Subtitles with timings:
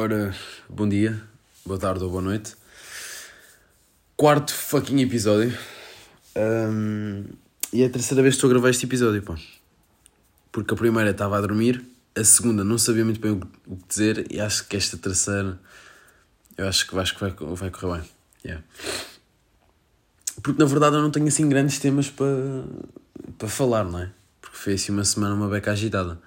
[0.00, 0.32] Ora,
[0.68, 1.20] bom dia,
[1.66, 2.54] boa tarde ou boa noite.
[4.16, 5.52] Quarto fucking episódio.
[6.36, 7.24] Um,
[7.72, 9.36] e é a terceira vez que estou a gravar este episódio, pá.
[10.52, 11.84] Porque a primeira estava a dormir,
[12.14, 15.58] a segunda não sabia muito bem o que dizer e acho que esta terceira
[16.56, 18.10] eu acho que, acho que vai, vai correr bem.
[18.44, 18.64] Yeah.
[20.40, 22.62] Porque na verdade eu não tenho assim grandes temas para,
[23.36, 24.12] para falar, não é?
[24.40, 26.20] Porque foi assim uma semana uma beca agitada.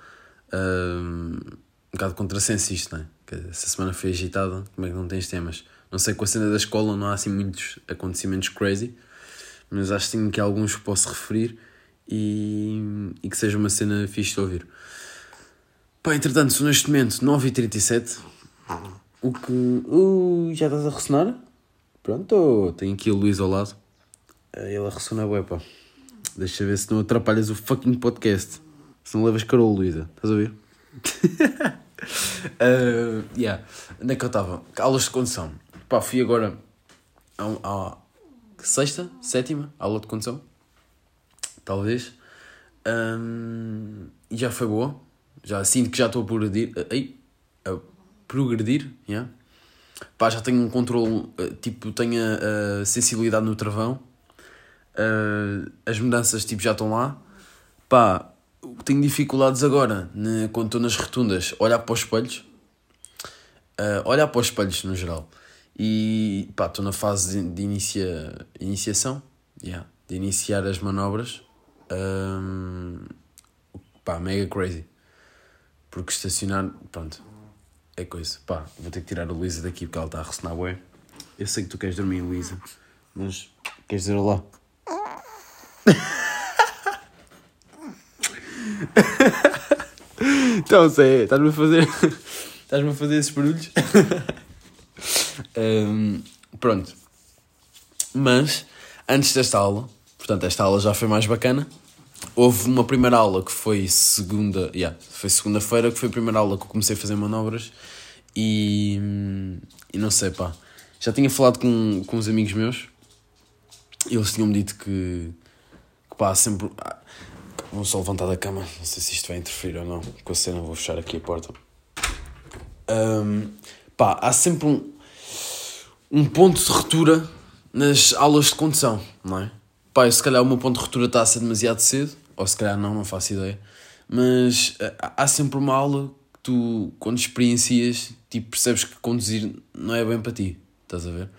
[0.51, 3.20] Um, um bocado contrassenso isto, não é?
[3.31, 5.63] Que essa semana foi agitada, como é que não tens temas?
[5.89, 8.93] Não sei, com a cena da escola não há assim muitos acontecimentos crazy,
[9.69, 11.57] mas acho que tenho aqui alguns que posso referir
[12.05, 14.67] e, e que seja uma cena fixe de ouvir.
[16.03, 18.19] Pá, entretanto, sou neste momento 9h37,
[19.21, 19.51] o que...
[19.51, 21.35] Uh, já estás a ressonar?
[22.03, 23.77] Pronto, tenho aqui o Luís ao lado.
[24.53, 25.61] Ele ressona bué, pá.
[26.35, 28.61] Deixa ver se não atrapalhas o fucking podcast.
[29.05, 30.09] Se não levas carol, Luísa.
[30.17, 30.53] Estás a ouvir?
[32.01, 33.63] uh, yeah.
[34.01, 34.61] Onde é que eu estava?
[34.79, 35.51] Aulas de condução.
[35.87, 36.57] Pá, fui agora
[37.37, 37.97] à,
[38.57, 40.41] sexta, sétima aula de condução.
[41.63, 42.13] Talvez.
[42.87, 44.95] Um, e já foi boa.
[45.43, 46.71] Já sinto que já estou a progredir.
[46.91, 47.15] Ai,
[47.65, 47.77] a
[48.27, 49.29] progredir, yeah.
[50.17, 51.29] Pá, já tenho um controle,
[51.61, 52.21] tipo, tenho
[52.81, 53.99] a sensibilidade no travão.
[54.95, 57.21] Uh, as mudanças, tipo, já estão lá.
[57.87, 58.30] Pá,
[58.83, 62.45] tenho dificuldades agora, né, quando estou nas rotundas, olhar para os espelhos.
[63.79, 65.29] Uh, olhar para os espelhos no geral.
[65.77, 69.21] E pá, estou na fase de, de inicia, iniciação,
[69.63, 71.41] yeah, de iniciar as manobras.
[71.91, 72.99] Um,
[74.05, 74.85] pá, mega crazy.
[75.89, 77.21] Porque estacionar, pronto,
[77.97, 78.39] é coisa.
[78.45, 80.77] Pá, vou ter que tirar a Luísa daqui porque ela está a ressonar.
[81.37, 82.61] Eu sei que tu queres dormir, Luísa,
[83.15, 83.49] mas
[83.87, 84.43] queres dizer olá?
[90.57, 91.87] então, Zé, estás-me a fazer.
[92.63, 93.69] Estás-me a fazer esses barulhos?
[95.57, 96.21] um,
[96.57, 96.93] pronto.
[98.13, 98.65] Mas,
[99.07, 101.67] antes desta aula, portanto, esta aula já foi mais bacana.
[102.33, 104.71] Houve uma primeira aula que foi segunda.
[104.73, 107.73] Yeah, foi segunda-feira, que foi a primeira aula que eu comecei a fazer manobras.
[108.35, 108.99] E.
[109.93, 110.53] E não sei, pá.
[110.99, 112.87] Já tinha falado com, com uns amigos meus.
[114.09, 115.31] Eles tinham-me dito que.
[116.09, 116.69] que pá, sempre.
[117.71, 120.01] Vou só levantar da cama, não sei se isto vai interferir ou não.
[120.25, 121.53] Com a cena, vou fechar aqui a porta.
[122.89, 123.49] Um,
[123.95, 124.91] pá, há sempre um,
[126.11, 127.25] um ponto de ruptura
[127.71, 129.51] nas aulas de condução, não é?
[129.93, 132.57] Pá, se calhar o meu ponto de ruptura está a ser demasiado cedo, ou se
[132.57, 133.57] calhar não, não faço ideia.
[134.05, 140.03] Mas há sempre uma aula que tu, quando experiencias, tipo, percebes que conduzir não é
[140.03, 141.29] bem para ti, estás a ver?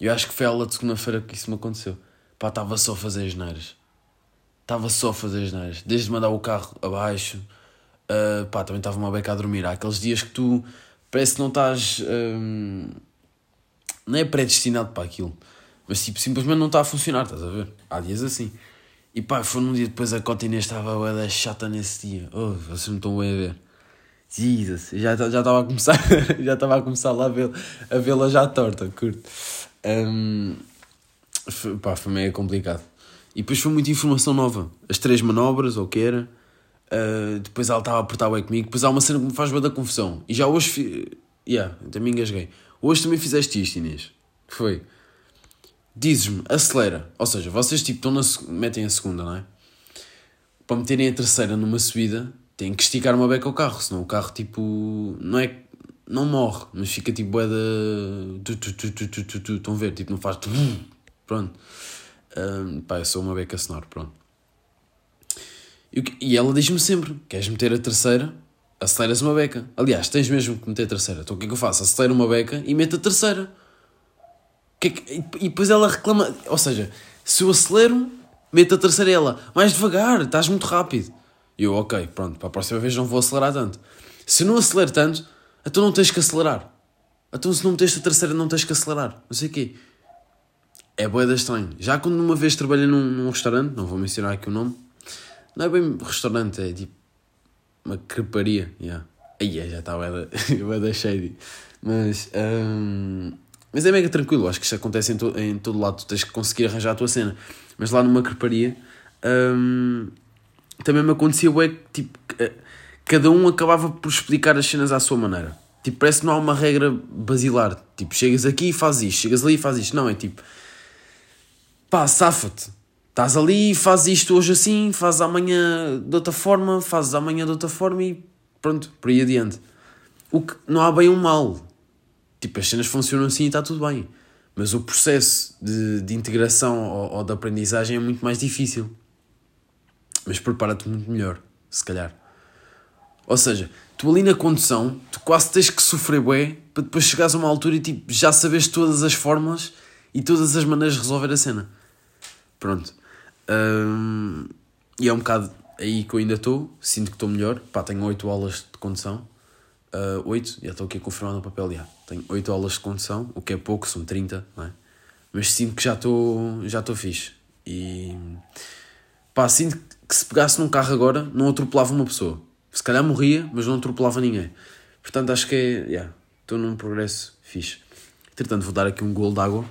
[0.00, 1.98] Eu acho que foi a aula de segunda-feira que isso me aconteceu.
[2.38, 3.79] Pá, estava só a fazer as neiras
[4.70, 5.82] estava só a fazer as neiras.
[5.84, 7.38] Desde mandar o carro abaixo,
[8.08, 9.66] uh, pá, também estava uma beca a dormir.
[9.66, 10.64] Há aqueles dias que tu
[11.10, 12.00] parece que não estás.
[12.08, 12.88] Um,
[14.06, 15.36] não é predestinado para aquilo,
[15.88, 17.68] mas tipo, simplesmente não está a funcionar, estás a ver?
[17.88, 18.52] Há dias assim.
[19.12, 22.28] E pá, foi num dia depois a Cota estava a chata nesse dia.
[22.32, 23.56] Oh, vocês não estão bem a ver.
[24.28, 25.98] Jesus, já já estava a começar,
[26.38, 27.52] já estava a começar lá a vê-la
[27.90, 29.28] a vê já torta, curto.
[29.84, 30.54] Um,
[31.48, 32.82] foi, pá, foi meio complicado.
[33.34, 34.70] E depois foi muita informação nova.
[34.88, 36.28] As três manobras, ou o que era.
[36.92, 38.66] Uh, depois ela estava a apertar bem comigo.
[38.66, 40.22] Depois há uma cena que me faz bem da confusão.
[40.28, 40.68] E já hoje.
[40.68, 41.18] Fi...
[41.48, 42.48] Yeah, também engasguei.
[42.82, 44.10] Hoje também fizeste isto, Inês.
[44.48, 44.82] Foi?
[45.94, 47.12] Dizes-me, acelera.
[47.18, 49.44] Ou seja, vocês tipo estão na, metem a segunda, não é?
[50.66, 53.80] Para meterem a terceira numa subida, têm que esticar uma beca ao carro.
[53.80, 55.16] Senão o carro tipo.
[55.20, 55.56] Não é.
[56.08, 57.44] Não morre, mas fica tipo bué
[59.54, 59.92] Estão a ver?
[59.92, 60.38] Tipo, não faz.
[61.26, 61.52] Pronto.
[62.36, 64.12] Um, pá, eu sou uma beca sonora, pronto.
[65.92, 68.32] E, e ela diz-me sempre: queres meter a terceira?
[68.78, 69.68] Aceleras uma beca.
[69.76, 71.20] Aliás, tens mesmo que meter a terceira.
[71.20, 71.82] Então o que é que eu faço?
[71.82, 73.52] Acelero uma beca e meto a terceira.
[74.78, 76.34] Que é que, e depois ela reclama.
[76.46, 76.90] Ou seja,
[77.24, 78.10] se eu acelero,
[78.50, 79.40] meto a terceira ela.
[79.54, 81.12] Mais devagar, estás muito rápido.
[81.58, 83.78] E eu, ok, pronto, para a próxima vez não vou acelerar tanto.
[84.24, 85.26] Se eu não acelero tanto,
[85.66, 86.72] então não tens que acelerar.
[87.30, 89.22] Então se não meteste a terceira, não tens que acelerar.
[89.28, 89.74] Não sei o quê
[91.00, 91.70] é boeda estranho.
[91.78, 94.76] Já quando uma vez trabalhei num, num, restaurante, não vou mencionar aqui o nome,
[95.56, 96.92] não é bem restaurante, é tipo
[97.82, 98.70] uma creparia.
[98.78, 99.04] Yeah.
[99.40, 101.34] Aí é, já está boeda shady.
[101.82, 103.32] Mas, um,
[103.72, 106.22] mas é mega tranquilo, acho que isto acontece em, to, em todo lado, tu tens
[106.22, 107.34] que conseguir arranjar a tua cena.
[107.78, 108.76] Mas lá numa creparia
[109.24, 110.08] um,
[110.84, 112.18] também me acontecia ué, tipo,
[113.06, 115.56] cada um acabava por explicar as cenas à sua maneira.
[115.82, 117.82] Tipo, parece que não há uma regra basilar.
[117.96, 119.96] Tipo, chegas aqui e fazes isto, chegas ali e fazes isto.
[119.96, 120.42] Não, é tipo,
[121.90, 122.70] pá, safa-te.
[123.10, 127.68] Estás ali, fazes isto hoje assim, fazes amanhã de outra forma, fazes amanhã de outra
[127.68, 128.24] forma e
[128.62, 129.60] pronto, por aí adiante.
[130.30, 131.60] O que não há bem um mal.
[132.40, 134.08] Tipo, as cenas funcionam assim e está tudo bem.
[134.54, 138.90] Mas o processo de, de integração ou, ou de aprendizagem é muito mais difícil.
[140.24, 142.14] Mas prepara-te muito melhor, se calhar.
[143.26, 147.34] Ou seja, tu ali na condução, tu quase tens que sofrer bué para depois chegares
[147.34, 149.72] a uma altura e tipo, já sabes todas as fórmulas
[150.14, 151.79] e todas as maneiras de resolver a cena.
[152.60, 152.94] Pronto.
[153.48, 154.46] Um,
[155.00, 157.58] e é um bocado aí que eu ainda estou, sinto que estou melhor.
[157.72, 159.26] Pá, tenho 8 aulas de condução.
[159.92, 161.86] Uh, 8, já estou aqui a confirmar no papel, já.
[162.06, 164.72] Tenho 8 aulas de condução, o que é pouco, são 30, não é?
[165.32, 167.32] Mas sinto que já estou já estou fixe.
[167.66, 168.16] E
[169.34, 172.40] pá, sinto que se pegasse num carro agora, não atropelava uma pessoa.
[172.70, 174.52] Se calhar morria, mas não atropelava ninguém.
[175.02, 175.58] Portanto, acho que é,
[175.88, 176.12] yeah,
[176.42, 177.78] estou num progresso fixe.
[178.32, 179.64] Entretanto, vou dar aqui um golo de água.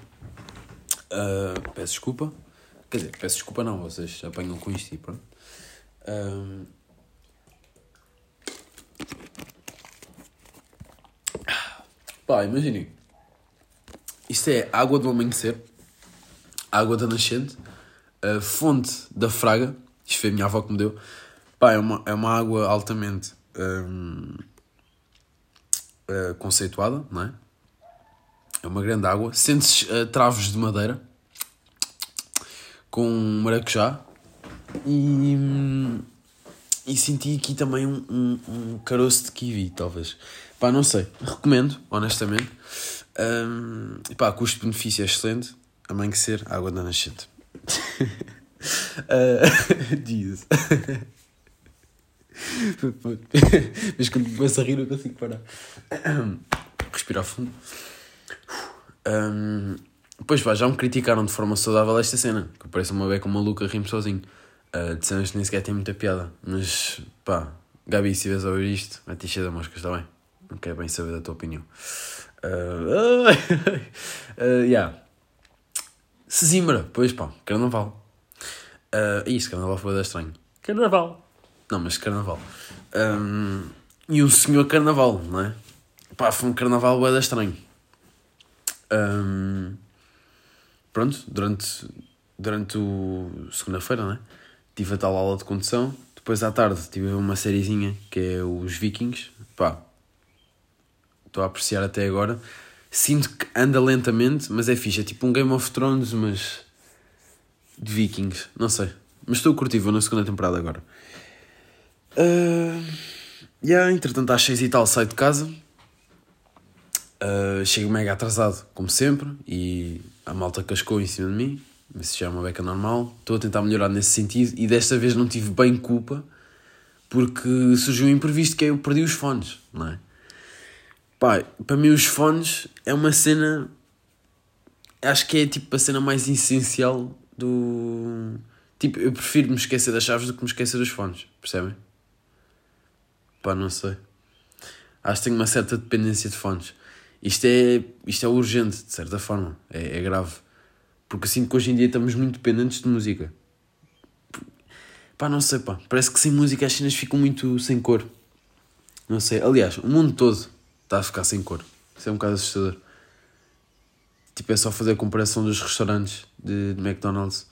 [1.11, 2.31] Uh, peço desculpa.
[2.89, 5.21] Quer dizer, peço desculpa não, vocês apanham com isto e pronto.
[6.07, 6.65] Um...
[12.25, 12.91] Pá, imaginem.
[14.27, 15.57] Isto é água do amanhecer,
[16.71, 17.57] água da nascente,
[18.21, 19.75] a fonte da fraga.
[20.05, 20.97] Isto foi a minha avó que me deu.
[21.59, 24.43] Pá, é uma, é uma água altamente um, uh,
[26.07, 27.33] eh, conceituada, não é?
[28.63, 29.33] É uma grande água.
[29.33, 31.08] Sentes uh, travos de madeira
[32.89, 33.07] com
[33.43, 33.99] maracujá
[34.85, 35.37] e,
[36.87, 40.17] e senti aqui também um, um, um caroço de kiwi, talvez.
[40.59, 41.07] Pá, não sei.
[41.21, 42.49] Recomendo, honestamente.
[43.19, 45.55] Um, pá, custo-benefício é excelente.
[45.87, 47.29] A mãe que ser, água da nascente.
[48.99, 50.47] uh, Jesus.
[53.97, 55.41] Mas quando começo a rir, eu consigo parar.
[56.91, 57.51] Respirar fundo.
[59.07, 59.75] Um,
[60.25, 62.49] pois pá, já me criticaram de forma saudável esta cena.
[62.59, 64.21] Que parece uma beca maluca rimo sozinho.
[64.75, 66.31] Uh, de cenas que nem sequer tem muita piada.
[66.45, 67.51] Mas pá,
[67.87, 70.05] Gabi, se estiveres a ouvir isto, vai te encher da mosca, está bem?
[70.49, 71.63] Não quero bem saber da tua opinião.
[72.43, 73.29] Uh,
[74.37, 74.95] uh, yeah.
[76.27, 78.05] Sesimbra, pois pá, carnaval.
[78.93, 80.33] Uh, isso, carnaval foi da estranho.
[80.61, 81.25] Carnaval.
[81.71, 82.39] Não, mas carnaval.
[82.95, 83.63] Um,
[84.07, 85.55] e um senhor carnaval, não é?
[86.17, 87.55] Pá, foi um carnaval bué estranho.
[88.91, 89.75] Um,
[90.93, 91.87] pronto, durante,
[92.37, 94.19] durante o segunda-feira, não é?
[94.75, 95.93] Tive a tal aula de condução.
[96.15, 99.31] Depois à tarde tive uma sériezinha que é os Vikings.
[99.55, 99.81] Pá,
[101.25, 102.39] estou a apreciar até agora.
[102.91, 105.01] Sinto que anda lentamente, mas é fixe.
[105.01, 106.59] É tipo um Game of Thrones, mas
[107.77, 108.47] de Vikings.
[108.57, 108.89] Não sei.
[109.25, 110.83] Mas estou vou na segunda temporada agora.
[112.17, 112.83] Uh,
[113.63, 115.45] yeah, entretanto, às 6 e tal saio de casa.
[117.21, 121.61] Uh, chego mega atrasado, como sempre, e a malta cascou em cima de mim.
[121.93, 123.15] Mas já é uma beca normal.
[123.19, 126.23] Estou a tentar melhorar nesse sentido e desta vez não tive bem culpa
[127.09, 129.99] porque surgiu um imprevisto que é eu perdi os fones, não é?
[131.17, 133.69] Pá, para mim os fones é uma cena.
[135.01, 138.35] Acho que é tipo a cena mais essencial do.
[138.77, 141.75] Tipo, eu prefiro me esquecer das chaves do que me esquecer dos fones, percebem?
[143.41, 143.97] Pá, não sei.
[145.03, 146.73] Acho que tenho uma certa dependência de fones.
[147.21, 149.57] Isto é, isto é urgente, de certa forma.
[149.69, 150.35] É, é grave.
[151.07, 153.33] Porque sinto que hoje em dia estamos muito dependentes de música.
[155.17, 155.79] Pá, não sei, pá.
[155.89, 158.05] Parece que sem música as cenas ficam muito sem cor.
[159.07, 159.41] Não sei.
[159.41, 160.47] Aliás, o mundo todo
[160.83, 161.63] está a ficar sem cor.
[161.97, 162.77] Isso é um bocado assustador.
[164.33, 167.47] Tipo, é só fazer a comparação dos restaurantes de, de McDonald's.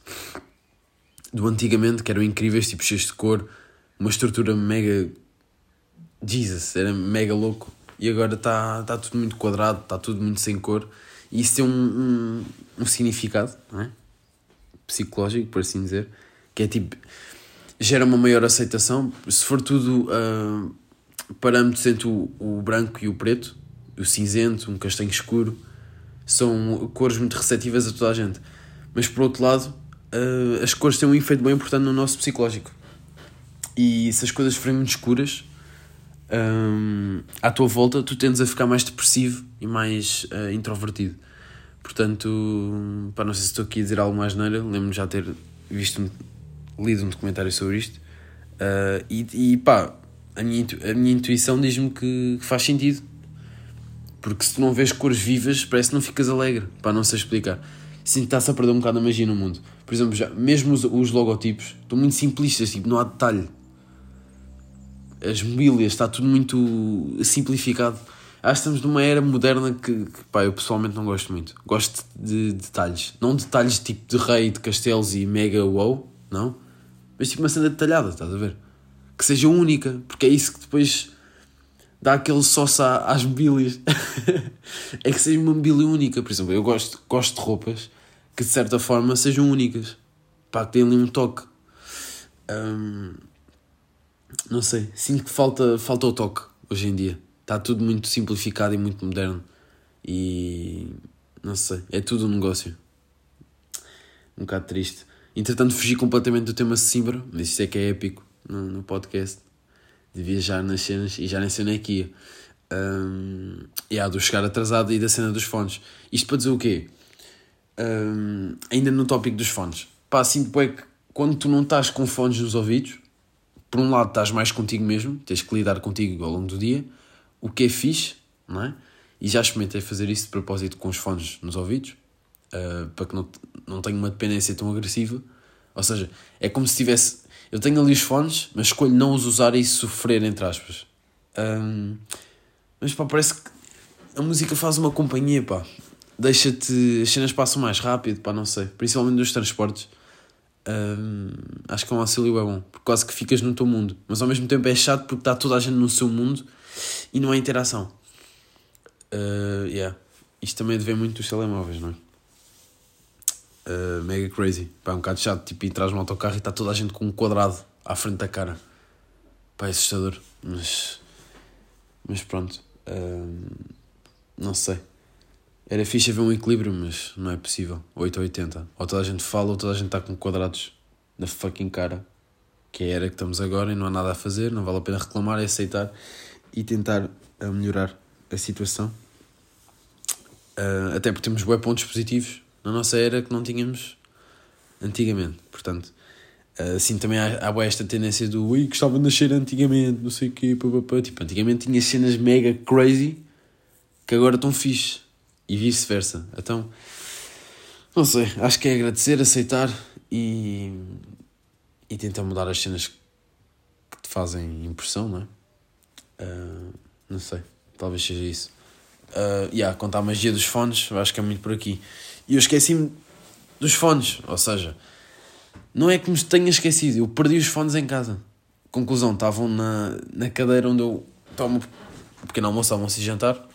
[1.34, 3.50] Do antigamente, que eram incríveis, tipo, cheios de cor.
[4.00, 5.10] Uma estrutura mega
[6.26, 7.72] Jesus, era mega louco.
[8.00, 10.88] E agora está tá tudo muito quadrado, está tudo muito sem cor.
[11.32, 12.46] E isso tem um, um,
[12.80, 13.90] um significado, é?
[14.86, 16.08] Psicológico, por assim dizer,
[16.56, 16.96] que é tipo.
[17.80, 19.12] gera uma maior aceitação.
[19.28, 20.76] Se for tudo uh,
[21.42, 23.58] parâmetros entre o, o branco e o preto,
[23.98, 25.58] o cinzento, um castanho escuro,
[26.26, 28.40] são cores muito receptivas a toda a gente.
[28.94, 29.74] Mas por outro lado,
[30.14, 32.72] uh, as cores têm um efeito bem importante no nosso psicológico.
[33.76, 35.44] E se as coisas forem muito escuras,
[36.32, 41.16] um, à tua volta, tu tendes a ficar mais depressivo e mais uh, introvertido.
[41.82, 45.26] Portanto, para não sei se estou aqui a dizer algo mais neira, lembro-me já ter
[45.70, 46.12] visto,
[46.78, 47.98] lido um documentário sobre isto.
[48.56, 49.94] Uh, e, e pá,
[50.36, 53.02] a minha, a minha intuição diz-me que faz sentido.
[54.20, 56.66] Porque se tu não vês cores vivas, parece que não ficas alegre.
[56.82, 57.60] Pá, não sei explicar.
[58.04, 59.62] Sinto que está-se a perder um bocado a magia no mundo.
[59.86, 63.48] Por exemplo, já, mesmo os, os logotipos estão muito simplistas, tipo, não há detalhe
[65.24, 67.98] as mobílias, está tudo muito simplificado.
[68.42, 71.56] Acho que estamos numa era moderna que, que pá, eu pessoalmente não gosto muito.
[71.66, 73.14] Gosto de detalhes.
[73.20, 76.56] Não detalhes tipo de rei, de castelos e mega wow, não.
[77.18, 78.56] Mas tipo uma cena detalhada, estás a ver?
[79.18, 81.10] Que seja única, porque é isso que depois
[82.02, 83.80] dá aquele sócio às mobílias.
[85.04, 86.54] é que seja uma mobília única, por exemplo.
[86.54, 87.90] Eu gosto, gosto de roupas
[88.36, 89.98] que de certa forma sejam únicas.
[90.52, 91.44] Pá, que tenham ali um toque.
[92.50, 93.16] Hum,
[94.50, 97.20] não sei, sinto que falta, falta o toque hoje em dia.
[97.42, 99.44] Está tudo muito simplificado e muito moderno.
[100.06, 100.88] E
[101.44, 102.78] não sei, é tudo um negócio.
[104.38, 105.06] Um bocado triste.
[105.36, 109.40] Entretanto, fugi completamente do tema Simbra, mas isso é que é épico no, no podcast.
[110.14, 112.10] De viajar nas cenas e já nem sei onde é que ia.
[112.74, 115.80] Um, e há do chegar atrasado e da cena dos fones.
[116.12, 116.88] Isto para dizer o quê?
[117.80, 119.88] Um, ainda no tópico dos fones.
[120.10, 123.00] Pá, sinto é que quando tu não estás com fones nos ouvidos,
[123.70, 126.86] por um lado estás mais contigo mesmo, tens que lidar contigo ao longo do dia,
[127.42, 128.16] o que é fixe,
[128.48, 128.74] não é?
[129.20, 131.96] E já experimentei fazer isso de propósito com os fones nos ouvidos,
[132.54, 133.28] uh, para que não,
[133.66, 135.22] não tenha uma dependência tão agressiva.
[135.74, 136.10] Ou seja,
[136.40, 137.20] é como se tivesse.
[137.52, 140.86] Eu tenho ali os fones, mas escolho não os usar e sofrer, entre aspas.
[141.38, 141.98] Um,
[142.80, 143.50] mas pá, parece que
[144.16, 145.66] a música faz uma companhia, pá.
[146.18, 147.02] Deixa-te.
[147.04, 148.66] As cenas passam mais rápido, pá, não sei.
[148.66, 149.88] Principalmente nos transportes.
[150.68, 151.30] Um,
[151.70, 154.22] acho que é um auxílio é bom, porque quase que ficas no teu mundo, mas
[154.22, 156.46] ao mesmo tempo é chato porque está toda a gente no seu mundo
[157.14, 157.92] e não há interação.
[159.14, 159.96] Uh, yeah.
[160.42, 161.94] Isto também deve muito dos telemóveis, não é?
[163.70, 164.70] Uh, mega crazy.
[164.84, 167.06] Pá, é um bocado chato, tipo, entras no autocarro e está toda a gente com
[167.06, 168.60] um quadrado à frente da cara.
[169.58, 171.00] Pá, é assustador, mas.
[172.08, 172.62] Mas pronto.
[172.88, 173.46] Uh,
[174.38, 174.80] não sei.
[175.70, 177.84] Era fixe haver um equilíbrio, mas não é possível.
[177.94, 178.68] 8 ou 80.
[178.80, 180.74] Ou toda a gente fala ou toda a gente está com quadrados
[181.18, 182.06] na fucking cara.
[182.72, 184.78] Que é a era que estamos agora e não há nada a fazer, não vale
[184.78, 185.92] a pena reclamar, é aceitar
[186.54, 187.10] e tentar
[187.40, 188.00] eh, melhorar
[188.32, 188.92] a situação.
[190.58, 193.98] Uh, até porque temos bué pontos positivos na nossa era que não tínhamos
[194.82, 195.38] antigamente.
[195.52, 195.94] Portanto,
[196.76, 200.32] assim também há, há esta tendência do ui, gostava de nascer antigamente, não sei o
[200.32, 201.02] quê, papapá.
[201.02, 203.18] Tipo, antigamente tinha cenas mega crazy
[204.06, 205.07] que agora estão fixe
[205.48, 206.28] e vice-versa.
[206.38, 206.70] Então,
[207.96, 209.72] não sei, acho que é agradecer, aceitar
[210.12, 210.72] e,
[211.90, 215.24] e tentar mudar as cenas que te fazem impressão, não é?
[216.24, 216.74] Uh,
[217.10, 217.42] não sei,
[217.78, 218.52] talvez seja isso.
[219.10, 221.82] Uh, yeah, contar a magia dos fones, acho que é muito por aqui.
[222.28, 222.92] E eu esqueci-me
[223.60, 224.76] dos fones, ou seja,
[225.74, 228.20] não é que me tenha esquecido, eu perdi os fones em casa.
[228.70, 231.62] Conclusão, estavam na, na cadeira onde eu tomo
[232.28, 233.48] pequeno almoço, almoço e jantar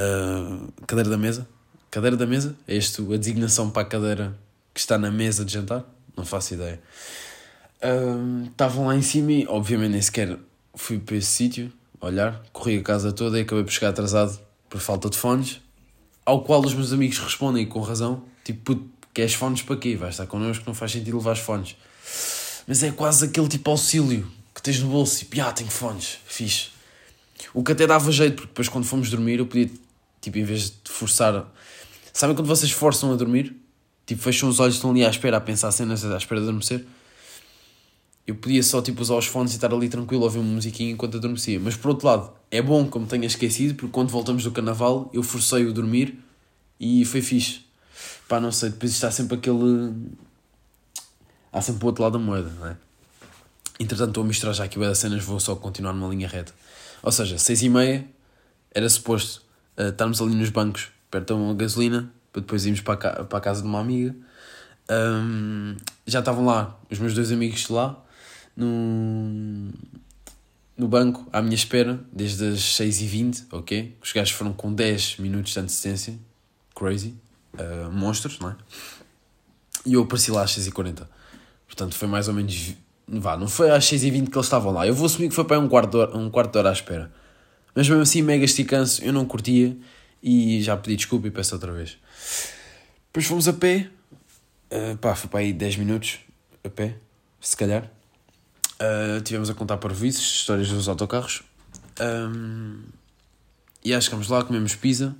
[0.00, 1.48] uh, cadeira da mesa.
[1.90, 2.56] Cadeira da mesa?
[2.66, 4.38] É isto a designação para a cadeira
[4.74, 5.84] que está na mesa de jantar?
[6.16, 6.80] Não faço ideia.
[7.82, 10.38] Uh, estavam lá em cima e, obviamente, nem sequer
[10.74, 12.42] fui para esse sítio olhar.
[12.52, 14.38] Corri a casa toda e acabei por chegar atrasado
[14.68, 15.60] por falta de fones.
[16.24, 19.96] Ao qual os meus amigos respondem com razão: tipo, puto, queres fones para quê?
[19.96, 21.76] Vais estar connosco, não faz sentido levar fones.
[22.66, 26.68] Mas é quase aquele tipo auxílio que tens no bolso tipo, ah, tenho fones, fixe.
[27.54, 29.70] O que até dava jeito, porque depois quando fomos dormir eu podia
[30.28, 31.50] Tipo, em vez de forçar.
[32.12, 33.56] Sabem quando vocês forçam a dormir?
[34.04, 36.84] Tipo, fecham os olhos, estão ali à espera, a pensar cenas, à espera de adormecer.
[38.26, 41.16] Eu podia só tipo, usar os fones e estar ali tranquilo ouvir uma musiquinha enquanto
[41.16, 41.58] adormecia.
[41.58, 45.22] Mas por outro lado, é bom como tenha esquecido, porque quando voltamos do carnaval eu
[45.22, 46.18] forcei-o a dormir
[46.78, 47.62] e foi fixe.
[48.28, 49.94] Pá, não sei, depois está sempre aquele.
[51.50, 52.76] Há sempre o outro lado da moeda, não é?
[53.80, 56.52] Entretanto, estou a misturar já aqui o das cenas, vou só continuar numa linha reta.
[57.02, 58.06] Ou seja, seis e meia
[58.74, 59.47] era suposto
[59.78, 63.40] uh, estarmos ali nos bancos, perto da gasolina, para depois irmos para a, para a
[63.40, 64.14] casa de uma amiga.
[64.90, 67.98] Um, já estavam lá os meus dois amigos lá,
[68.56, 69.70] no,
[70.76, 73.96] no banco, à minha espera, desde as 6h20, ok?
[74.02, 76.18] Os gajos foram com 10 minutos de antecedência,
[76.74, 77.14] crazy,
[77.54, 78.56] uh, monstros, não é?
[79.84, 81.06] E eu apareci lá às 6h40.
[81.66, 82.74] Portanto, foi mais ou menos.
[83.06, 84.86] Vá, não foi às 6h20 que eles estavam lá.
[84.86, 86.72] Eu vou assumir que foi para um quarto de hora, um quarto de hora à
[86.72, 87.10] espera.
[87.78, 89.76] Mas mesmo assim, mega esticância, eu não curtia
[90.20, 91.96] e já pedi desculpa e peço outra vez.
[93.06, 93.88] Depois fomos a pé,
[94.72, 96.18] uh, pá, foi para aí 10 minutos
[96.64, 96.96] a pé,
[97.40, 97.88] se calhar.
[98.82, 101.44] Uh, tivemos a contar para vices, histórias dos autocarros.
[102.00, 102.82] Um,
[103.84, 105.14] e acho que vamos lá, comemos pizza.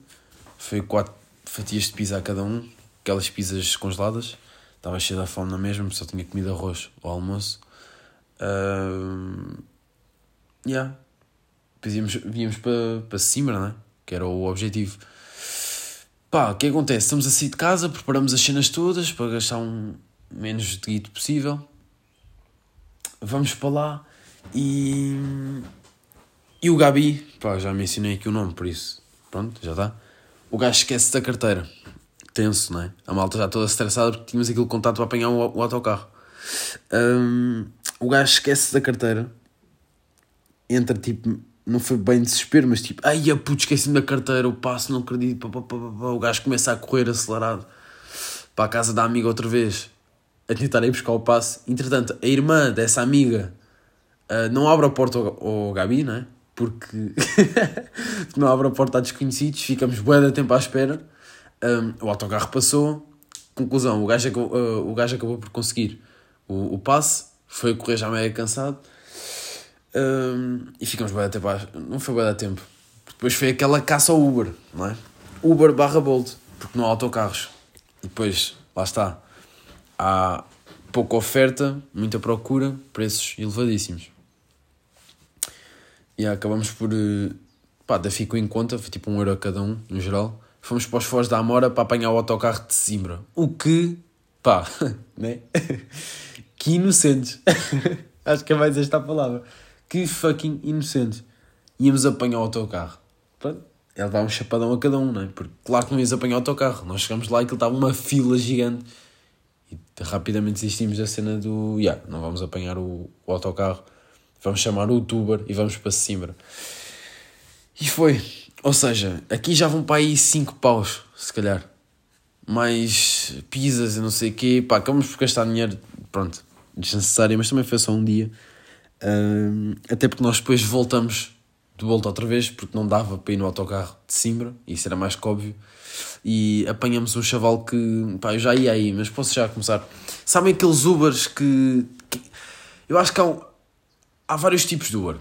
[0.58, 2.68] Foi quatro fatias de pizza a cada um,
[3.02, 4.36] aquelas pizzas congeladas.
[4.76, 7.60] Estava cheio da fome na mesma, só tinha comido arroz ao almoço.
[8.40, 9.58] Um,
[10.66, 10.98] yeah,
[11.80, 11.94] depois
[12.34, 13.74] íamos, para, para cima, não é?
[14.04, 14.98] Que era o objetivo.
[16.30, 17.06] Pá, o que acontece?
[17.06, 19.94] Estamos a sair de casa, preparamos as cenas todas para gastar um
[20.30, 21.66] menos de guito possível.
[23.20, 24.06] Vamos para lá
[24.54, 25.16] e.
[26.60, 29.94] E o Gabi, pá, já mencionei aqui o nome, por isso, pronto, já está.
[30.50, 31.68] O gajo esquece da carteira.
[32.34, 32.92] Tenso, não é?
[33.06, 36.08] A malta já toda estressada porque tínhamos aquele contato para apanhar o, o autocarro.
[36.92, 37.66] Um,
[38.00, 39.30] o gajo esquece da carteira
[40.68, 44.54] entra tipo, não foi bem desespero, mas tipo, ai a puto, esqueci-me da carteira, o
[44.54, 47.66] passo, não acredito, pá, pá, pá, o gajo começa a correr acelerado
[48.56, 49.90] para a casa da amiga outra vez,
[50.48, 51.60] a tentar ir buscar o passe.
[51.68, 53.52] Entretanto, a irmã dessa amiga
[54.30, 56.26] uh, não abre a porta ao, ao Gabi, não é?
[56.54, 57.12] Porque
[58.34, 61.00] não abre a porta a desconhecidos, ficamos bué de tempo à espera.
[61.62, 63.06] Um, o autocarro passou,
[63.54, 66.00] conclusão, o gajo, uh, o gajo acabou por conseguir
[66.48, 68.78] o, o passe, foi correr já meio cansado
[69.98, 71.48] um, e ficamos bem a tempo.
[71.74, 72.62] Não foi bem a tempo.
[73.06, 74.96] Depois foi aquela caça ao Uber, não é?
[75.42, 77.48] Uber barra Bolt, porque não há autocarros.
[78.02, 79.18] E depois, lá está.
[79.98, 80.44] Há
[80.92, 84.10] pouca oferta, muita procura, preços elevadíssimos.
[86.16, 86.92] E acabamos por.
[86.92, 87.32] Eh,
[87.86, 90.40] pá, da ficou em conta, foi tipo um euro a cada um, no geral.
[90.60, 93.20] Fomos para os Foz da Amora para apanhar o autocarro de Simbra.
[93.34, 93.96] O que.
[94.42, 94.66] pá,
[95.16, 95.38] né?
[96.56, 97.40] que inocentes.
[98.24, 99.42] Acho que é mais esta a palavra.
[99.88, 101.24] Que fucking inocentes.
[101.80, 102.98] Íamos apanhar o autocarro.
[103.38, 103.62] Pronto.
[103.96, 105.26] Ele dava um chapadão a cada um, não é?
[105.26, 106.84] Porque claro que não ias apanhar o autocarro.
[106.86, 108.84] Nós chegamos lá e aquilo estava uma fila gigante.
[109.70, 111.78] E rapidamente desistimos da cena do.
[111.78, 113.82] Yeah, não vamos apanhar o, o autocarro.
[114.42, 116.36] Vamos chamar o Uber e vamos para Simbra.
[117.80, 118.22] E foi.
[118.62, 121.68] Ou seja, aqui já vão para aí 5 paus, se calhar.
[122.46, 124.64] Mais pizzas e não sei o quê.
[124.66, 125.78] Pá, acabamos por gastar dinheiro,
[126.10, 126.44] pronto,
[126.76, 128.30] desnecessário, mas também foi só um dia
[129.90, 131.32] até porque nós depois voltamos
[131.76, 134.96] de volta outra vez, porque não dava para ir no autocarro de Simbra, isso era
[134.96, 135.54] mais que óbvio.
[136.24, 137.76] E apanhamos um chaval que,
[138.20, 139.86] pá, eu já ia aí, mas posso já começar.
[140.24, 141.86] Sabem aqueles Ubers que.
[142.10, 142.20] que
[142.88, 143.40] eu acho que há, um,
[144.26, 145.16] há vários tipos de Uber.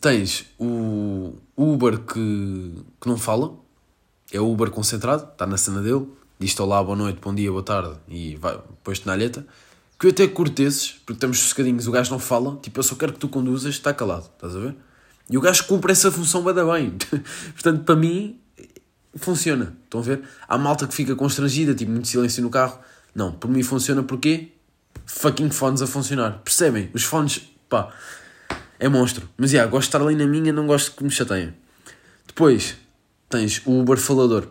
[0.00, 3.54] Tens o Uber que, que não fala,
[4.30, 6.06] é o Uber concentrado, está na cena dele,
[6.38, 9.46] diz-te olá, boa noite, bom dia, boa tarde e vai, pões-te na alheta
[9.98, 12.94] que eu até curto esses, porque estamos sossegadinhos, o gajo não fala, tipo, eu só
[12.94, 14.76] quero que tu conduzas, está calado, estás a ver?
[15.30, 16.98] E o gajo cumpre essa função bem bem.
[17.54, 18.38] Portanto, para mim,
[19.16, 19.74] funciona.
[19.84, 20.22] Estão a ver?
[20.46, 22.78] Há malta que fica constrangida, tipo, muito silêncio no carro.
[23.14, 24.52] Não, por mim funciona porque
[25.06, 26.40] fucking fones a funcionar.
[26.44, 26.90] Percebem?
[26.92, 27.92] Os fones, pá,
[28.78, 29.28] é monstro.
[29.36, 31.54] Mas, já, yeah, gosto de estar ali na minha, não gosto que me chateiem.
[32.26, 32.76] Depois,
[33.28, 34.48] tens o Uber falador.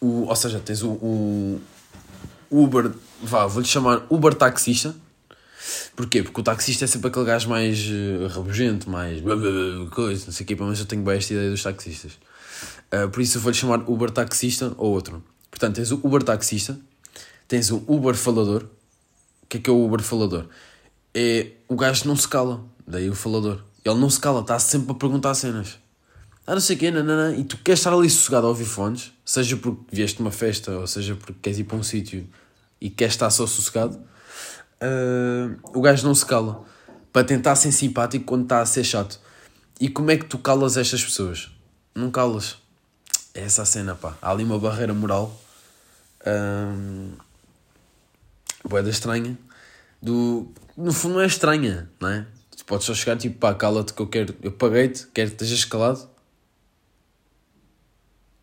[0.00, 1.60] O, ou seja, tens o, o
[2.50, 4.94] Uber vá, vou-lhe chamar Uber taxista.
[5.94, 6.22] Porquê?
[6.22, 9.20] Porque o taxista é sempre aquele gajo mais uh, rabugento, mais
[9.90, 12.12] coisa, não sei o quê, mas eu tenho bem esta ideia dos taxistas.
[12.92, 15.22] Uh, por isso eu vou-lhe chamar Uber taxista ou outro.
[15.50, 16.78] Portanto, tens o Uber taxista,
[17.48, 18.64] tens o Uber falador.
[19.42, 20.46] O que é que é o Uber falador?
[21.14, 23.62] É o gajo não se cala, daí o falador.
[23.84, 25.78] Ele não se cala, está sempre a perguntar cenas.
[26.46, 29.12] Ah, não sei o quê, nanana, e tu queres estar ali sossegado a ouvir fones,
[29.24, 32.24] seja porque vieste uma festa, ou seja porque queres ir para um sítio
[32.80, 36.64] e quer estar só sossegado, uh, o gajo não se cala
[37.12, 39.20] para tentar ser simpático quando está a ser chato.
[39.80, 41.50] E como é que tu calas estas pessoas?
[41.94, 42.58] Não calas.
[43.34, 44.16] É essa a cena, pá.
[44.20, 45.34] Há ali uma barreira moral.
[46.26, 47.12] Um,
[48.64, 49.38] boeda estranha.
[50.00, 52.26] Do, no fundo não é estranha, não é?
[52.56, 54.34] Tu podes só chegar tipo, pá, cala-te que eu quero.
[54.42, 56.08] Eu paguei-te, quero que estejas calado.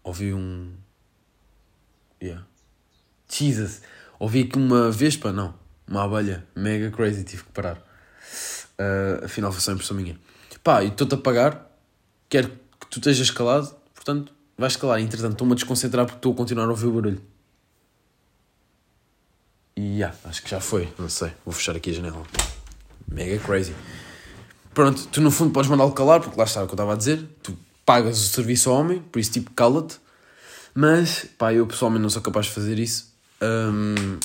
[0.04, 0.74] Ouvi um.
[2.22, 2.46] Yeah.
[3.30, 3.82] Jesus.
[4.24, 5.54] Ouvi que uma vespa, não,
[5.86, 7.76] uma abelha, mega crazy, tive que parar.
[8.80, 10.18] Uh, afinal foi só impressão minha.
[10.64, 11.70] Pá, e estou-te a pagar,
[12.30, 15.02] quero que tu estejas calado, portanto, vais calar.
[15.02, 17.22] Entretanto, estou-me a desconcentrar porque estou a continuar a ouvir o barulho.
[19.76, 21.34] E yeah, acho que já foi, não sei.
[21.44, 22.24] Vou fechar aqui a janela.
[23.06, 23.76] Mega crazy.
[24.74, 26.96] Pronto, tu no fundo podes mandá-lo calar, porque lá está o que eu estava a
[26.96, 27.28] dizer.
[27.44, 29.98] Tu pagas o serviço ao homem, por isso tipo cala-te.
[30.74, 33.12] Mas, pá, eu pessoalmente não sou capaz de fazer isso.
[33.44, 34.20] Um,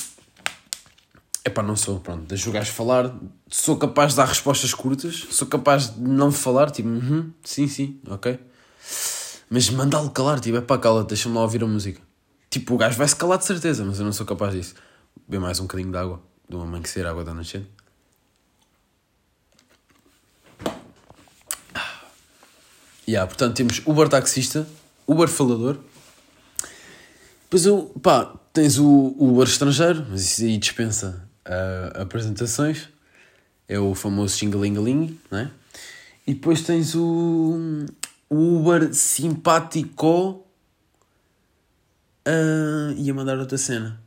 [1.43, 3.13] epá, não sou, pronto, deixo o gajo falar,
[3.49, 7.99] sou capaz de dar respostas curtas, sou capaz de não falar, tipo, uhum, sim, sim,
[8.07, 8.39] ok.
[9.49, 12.01] Mas mandá-lo calar, tipo, é pá, cala, deixa-me lá ouvir a música.
[12.49, 14.75] Tipo, o gajo vai se calar de certeza, mas eu não sou capaz disso.
[15.27, 17.67] Beber mais um bocadinho de água, uma amanhecer, água da nascente.
[23.07, 24.67] Yeah, portanto, temos Uber taxista,
[25.07, 25.79] Uber falador.
[27.43, 32.89] Depois eu, pá, Tens o, Uber estrangeiro, mas isso aí dispensa uh, apresentações.
[33.69, 35.51] É o famoso xingalingaling, não é?
[36.27, 37.85] E depois tens o,
[38.29, 40.45] o Uber simpático.
[42.27, 43.97] Uh, ia mandar outra cena.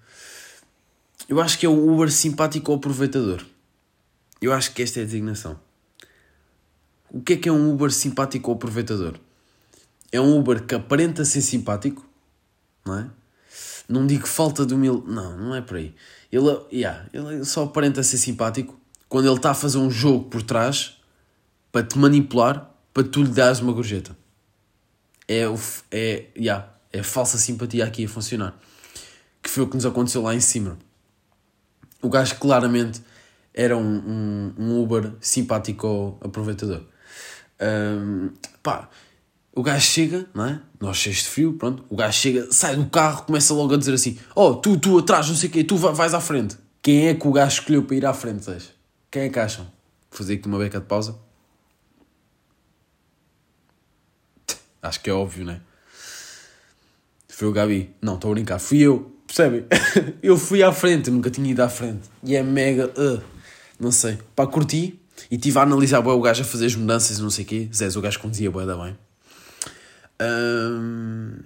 [1.27, 3.43] Eu acho que é o Uber simpático aproveitador.
[4.39, 5.59] Eu acho que esta é a designação.
[7.09, 9.19] O que é que é um Uber simpático aproveitador?
[10.13, 12.07] É um Uber que aparenta ser simpático,
[12.85, 13.22] não é?
[13.89, 15.11] Não digo falta de humildade.
[15.11, 15.95] Não, não é por aí.
[16.31, 20.43] Ele, yeah, ele só aparenta ser simpático quando ele está a fazer um jogo por
[20.43, 20.97] trás
[21.71, 24.17] para te manipular, para tu lhe dares uma gorjeta.
[25.29, 25.59] É, o,
[25.91, 28.55] é, yeah, é falsa simpatia aqui a funcionar.
[29.43, 30.79] Que foi o que nos aconteceu lá em cima.
[32.01, 33.03] O gajo claramente
[33.55, 36.83] era um, um, um Uber simpático aproveitador.
[37.61, 38.31] Um,
[38.63, 38.89] pá,
[39.55, 40.61] o gajo chega, não é?
[40.81, 41.85] Nós cheios de frio, pronto.
[41.91, 45.29] O gajo chega, sai do carro, começa logo a dizer assim: Oh, tu, tu atrás,
[45.29, 46.57] não sei o quê, tu vais à frente.
[46.81, 48.71] Quem é que o gajo escolheu para ir à frente, sabes?
[49.11, 49.65] Quem é que acham?
[49.65, 51.17] Vou fazer aqui uma beca de pausa.
[54.81, 55.61] Acho que é óbvio, não é?
[57.29, 57.95] Foi o Gabi.
[58.01, 58.59] Não, estou a brincar.
[58.59, 59.17] Fui eu.
[59.27, 59.65] Percebem?
[60.23, 62.09] eu fui à frente, nunca tinha ido à frente.
[62.25, 62.93] E é mega.
[62.99, 63.23] Uh,
[63.79, 64.19] não sei.
[64.35, 64.99] Pá, curti.
[65.31, 67.69] E estive a analisar o gajo a fazer as mudanças e não sei o quê.
[67.73, 68.97] Zé, o gajo conduzia bué da bem.
[70.21, 71.37] Um,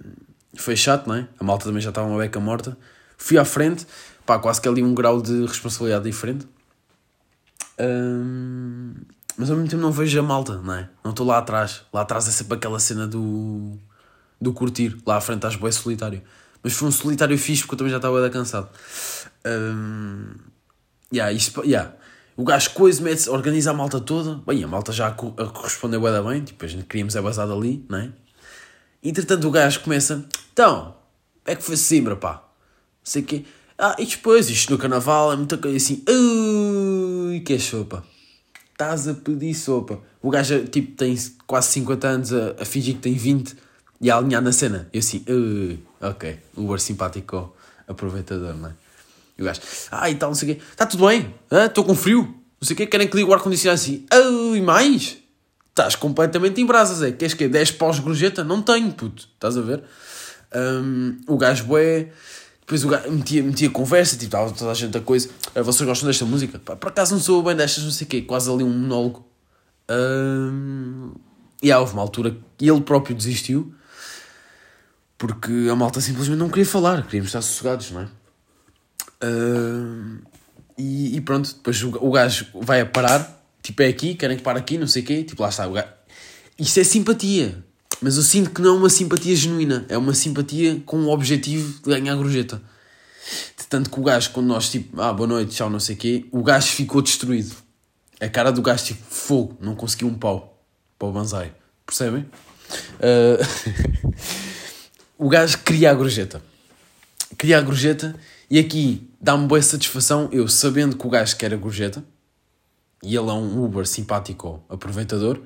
[0.55, 1.27] foi chato, não é?
[1.39, 2.77] A malta também já estava uma beca morta.
[3.17, 3.85] Fui à frente.
[4.25, 6.47] Pá, quase que ali um grau de responsabilidade diferente.
[7.79, 8.93] Um,
[9.37, 10.89] mas ao mesmo tempo não vejo a malta, não é?
[11.03, 11.83] Não estou lá atrás.
[11.93, 13.77] Lá atrás é sempre aquela cena do,
[14.41, 14.97] do curtir.
[15.05, 16.21] Lá à frente estás bem solitário.
[16.63, 18.69] Mas foi um solitário fixe porque eu também já estava cansado.
[19.45, 20.33] Um,
[21.13, 21.93] yeah, isto, yeah.
[22.35, 24.41] O gajo coisa, mete organiza a malta toda.
[24.45, 28.11] Bem, a malta já correspondeu bem, tipo, a gente queríamos é basado ali, não é?
[29.07, 30.95] Entretanto o gajo começa, então,
[31.45, 32.43] é que foi Simbra, pá.
[33.03, 33.45] Sei o quê.
[33.77, 38.03] Ah, e depois, isto no carnaval é muita coisa assim, ui, que é sopa.
[38.71, 40.01] Estás a pedir sopa.
[40.21, 41.15] O gajo, tipo, tem
[41.45, 43.55] quase 50 anos a, a fingir que tem 20
[44.01, 44.89] e a alinhar na cena.
[44.91, 47.55] Eu assim, ui, ok, Uber simpático
[47.87, 48.73] aproveitador, não é?
[49.37, 50.61] E o gajo, ah, e tal, não sei o quê.
[50.69, 51.33] Está tudo bem?
[51.49, 52.23] Estou com frio?
[52.59, 52.85] Não sei o quê.
[52.85, 54.05] Querem que ligue o ar-condicionado assim?
[54.11, 55.17] Oh, e mais?
[55.77, 57.11] Estás completamente em brasas, é?
[57.11, 58.43] Queres que 10 paus gorjeta?
[58.43, 59.29] Não tenho, puto.
[59.35, 59.83] Estás a ver?
[60.55, 62.11] Um, o gajo bué...
[62.61, 65.29] Depois o gajo metia, metia conversa, tipo, estava toda a gente a coisa.
[65.53, 66.57] Ah, vocês gostam desta música?
[66.57, 68.21] Pá, por acaso não sou bem destas, não sei o quê.
[68.23, 69.23] Quase ali um monólogo.
[69.87, 71.11] Um,
[71.61, 73.71] e há, houve uma altura que ele próprio desistiu.
[75.15, 77.03] Porque a malta simplesmente não queria falar.
[77.03, 78.07] Queríamos estar sossegados, não é?
[79.23, 80.17] Uh,
[80.75, 84.43] e, e, pronto, depois o, o gajo vai a parar, tipo é aqui, querem que
[84.43, 85.87] pare aqui, não sei o quê, tipo lá está o gajo.
[86.59, 87.63] Isso é simpatia,
[88.01, 91.81] mas eu sinto que não é uma simpatia genuína, é uma simpatia com o objetivo
[91.81, 92.61] de ganhar a gorjeta.
[93.69, 96.25] Tanto que o gajo, quando nós tipo, ah, boa noite, tchau, não sei o quê,
[96.31, 97.53] o gajo ficou destruído.
[98.19, 100.63] A cara do gajo, tipo, fogo, não conseguiu um pau
[100.97, 101.53] para o banzai.
[101.85, 102.25] Percebem?
[102.99, 104.13] Uh...
[105.17, 106.41] o gajo queria a gorjeta.
[107.37, 108.15] Queria a gorjeta
[108.49, 112.03] e aqui dá-me boa satisfação eu sabendo que o gajo quer a gorjeta
[113.03, 115.39] e ele é um Uber simpático aproveitador.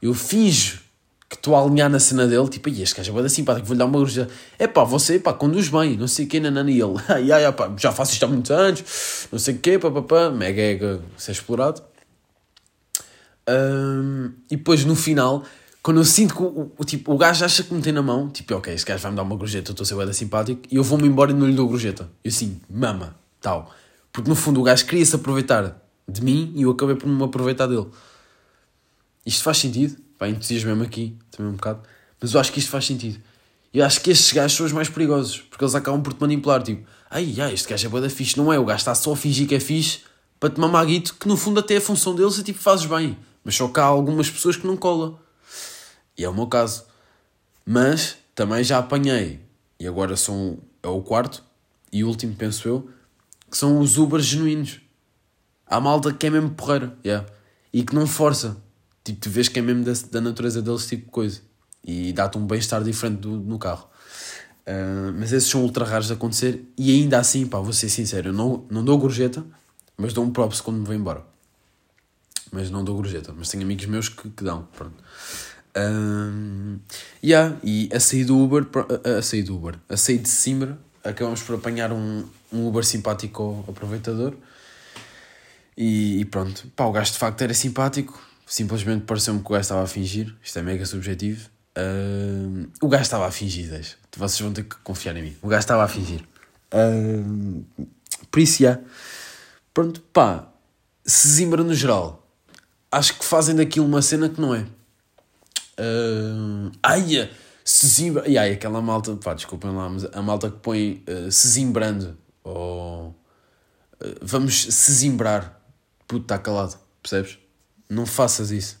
[0.00, 0.80] Eu finjo
[1.28, 3.78] que estou a alinhar na cena dele, tipo, e este gajo é bem simpático, vou-lhe
[3.78, 4.32] dar uma gorjeta.
[4.58, 7.52] É pá, você, pá, conduz bem, não sei o que, nanana, e ele, ai, ai,
[7.52, 10.62] pá, já faço isto há muitos anos, não sei o que, pá, pá, pá, mega
[10.62, 11.82] ega ser explorado.
[13.48, 15.44] Um, e depois no final
[15.86, 18.28] quando eu sinto que o, o, tipo, o gajo acha que me tem na mão,
[18.28, 20.62] tipo, ok, este gajo vai me dar uma gorjeta, eu estou a ser bem simpático,
[20.68, 22.10] e eu vou-me embora e não lhe dou gorjeta.
[22.24, 23.72] Eu assim, mama, tal.
[24.12, 27.22] Porque no fundo o gajo queria se aproveitar de mim e eu acabei por me
[27.22, 27.86] aproveitar dele.
[29.24, 29.96] Isto faz sentido?
[30.18, 31.82] Pá, entusiasmo-me aqui, também um bocado.
[32.20, 33.20] Mas eu acho que isto faz sentido.
[33.74, 36.62] Eu acho que estes gajos são os mais perigosos, porque eles acabam por te manipular,
[36.62, 38.36] tipo, ai, ai, este gajo é boa da fixe.
[38.36, 40.00] Não é, o gajo está só a fingir que é fixe
[40.40, 43.18] para te mamar guito, que no fundo até a função deles é tipo, fazes bem.
[43.44, 45.18] Mas só que há algumas pessoas que não colam.
[46.16, 46.84] E é o meu caso.
[47.64, 49.40] Mas também já apanhei,
[49.78, 51.44] e agora são, é o quarto
[51.92, 52.88] e último, penso eu,
[53.50, 54.80] que são os Ubers genuínos.
[55.66, 57.26] Há malta que é mesmo porreira, yeah.
[57.72, 58.56] e que não força.
[59.02, 61.40] Tipo, tu vês que é mesmo da, da natureza deles, tipo coisa.
[61.84, 63.88] E dá-te um bem-estar diferente do, no carro.
[64.66, 68.30] Uh, mas esses são ultra raros de acontecer e ainda assim, pá, vou ser sincero,
[68.30, 69.46] eu não, não dou gorjeta,
[69.96, 71.24] mas dou um props quando me vou embora.
[72.50, 74.96] Mas não dou gorjeta, mas tenho amigos meus que, que dão, pronto.
[75.76, 76.78] Um,
[77.22, 78.66] yeah, e a sair do Uber,
[79.04, 82.84] a, a sair do Uber, a sair de Simbra, acabamos por apanhar um, um Uber
[82.84, 84.34] simpático aproveitador.
[85.76, 89.62] E, e, pronto, pá, o gajo de facto era simpático, simplesmente pareceu-me que o gajo
[89.62, 91.50] estava a fingir, isto é mega subjetivo.
[91.76, 93.96] Uh, o gajo estava a fingir, deixa.
[94.16, 95.36] vocês vão ter que confiar em mim.
[95.42, 96.24] O gajo estava a fingir.
[96.72, 97.64] Uh,
[98.30, 98.62] por isso,
[99.74, 100.48] pronto, pá,
[101.04, 102.26] se Zimbra no geral,
[102.90, 104.66] acho que fazem daquilo uma cena que não é.
[105.78, 107.30] Uh, ai,
[107.64, 108.28] Sesimbra.
[108.28, 112.16] E ai, aquela malta, pá, desculpem lá, mas a malta que põe uh, Sezimbrando.
[112.42, 113.08] Ou.
[113.08, 115.55] Uh, vamos Sezimbrar.
[116.06, 117.38] Puto, está calado, percebes?
[117.88, 118.78] Não faças isso.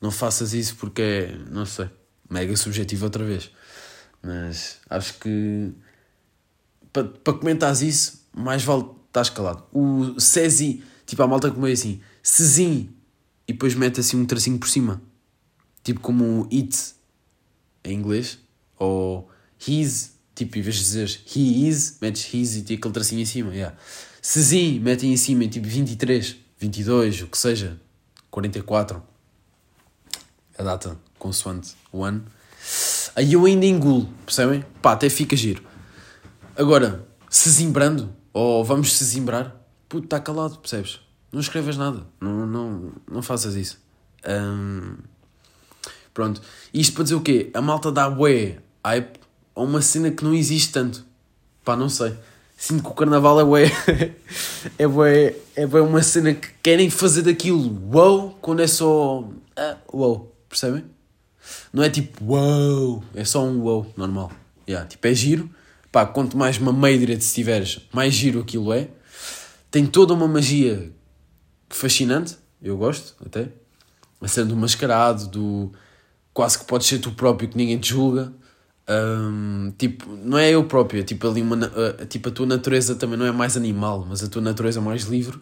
[0.00, 1.36] Não faças isso porque é.
[1.50, 1.90] Não sei.
[2.28, 3.50] Mega subjetivo outra vez.
[4.22, 5.72] Mas acho que.
[6.92, 9.64] Para pa comentares isso, mais vale estás calado.
[9.72, 12.00] O Cesi, tipo, a malta que põe assim.
[12.22, 12.94] Sezim.
[13.46, 15.02] e depois mete assim um tracinho por cima.
[15.82, 16.94] Tipo como it
[17.84, 18.38] em inglês.
[18.78, 19.28] Ou
[19.66, 23.26] his, tipo, em vez de dizer he is, metes his e tem aquele tracinho em
[23.26, 23.52] cima.
[23.54, 23.76] Yeah.
[24.20, 27.80] Sezin, metem em cima, tipo 23, 22, o que seja.
[28.30, 29.02] 44.
[30.58, 32.24] A data, consoante o ano.
[33.14, 34.64] Aí eu ainda engulo, percebem?
[34.82, 35.62] Pá, até fica giro.
[36.56, 39.54] Agora, sezimbrando, ou vamos sezimbrar,
[39.88, 41.00] puto, está calado, percebes?
[41.30, 43.78] Não escrevas nada, não, não, não faças isso.
[46.12, 46.42] Pronto,
[46.74, 47.50] isto para dizer o quê?
[47.54, 49.20] A malta dá bué hype
[49.54, 51.04] a uma cena que não existe tanto.
[51.64, 52.16] Pá, não sei.
[52.60, 53.70] Sinto que o carnaval é bué,
[54.76, 59.76] é bué, é bué uma cena que querem fazer daquilo wow, quando é só ah,
[59.92, 60.84] wow, percebem?
[61.72, 64.32] Não é tipo wow, é só um wow normal.
[64.68, 65.48] Yeah, tipo, é giro.
[65.92, 68.88] Pá, quanto mais mameira se tiveres, mais giro aquilo é.
[69.70, 70.92] Tem toda uma magia
[71.70, 73.50] fascinante, eu gosto até.
[74.20, 75.72] A cena do mascarado, do
[76.34, 78.32] quase que podes ser tu próprio que ninguém te julga.
[78.88, 82.94] Um, tipo, não é eu próprio, é tipo, ali uma, uh, tipo a tua natureza
[82.94, 85.38] também não é mais animal, mas a tua natureza é mais livre,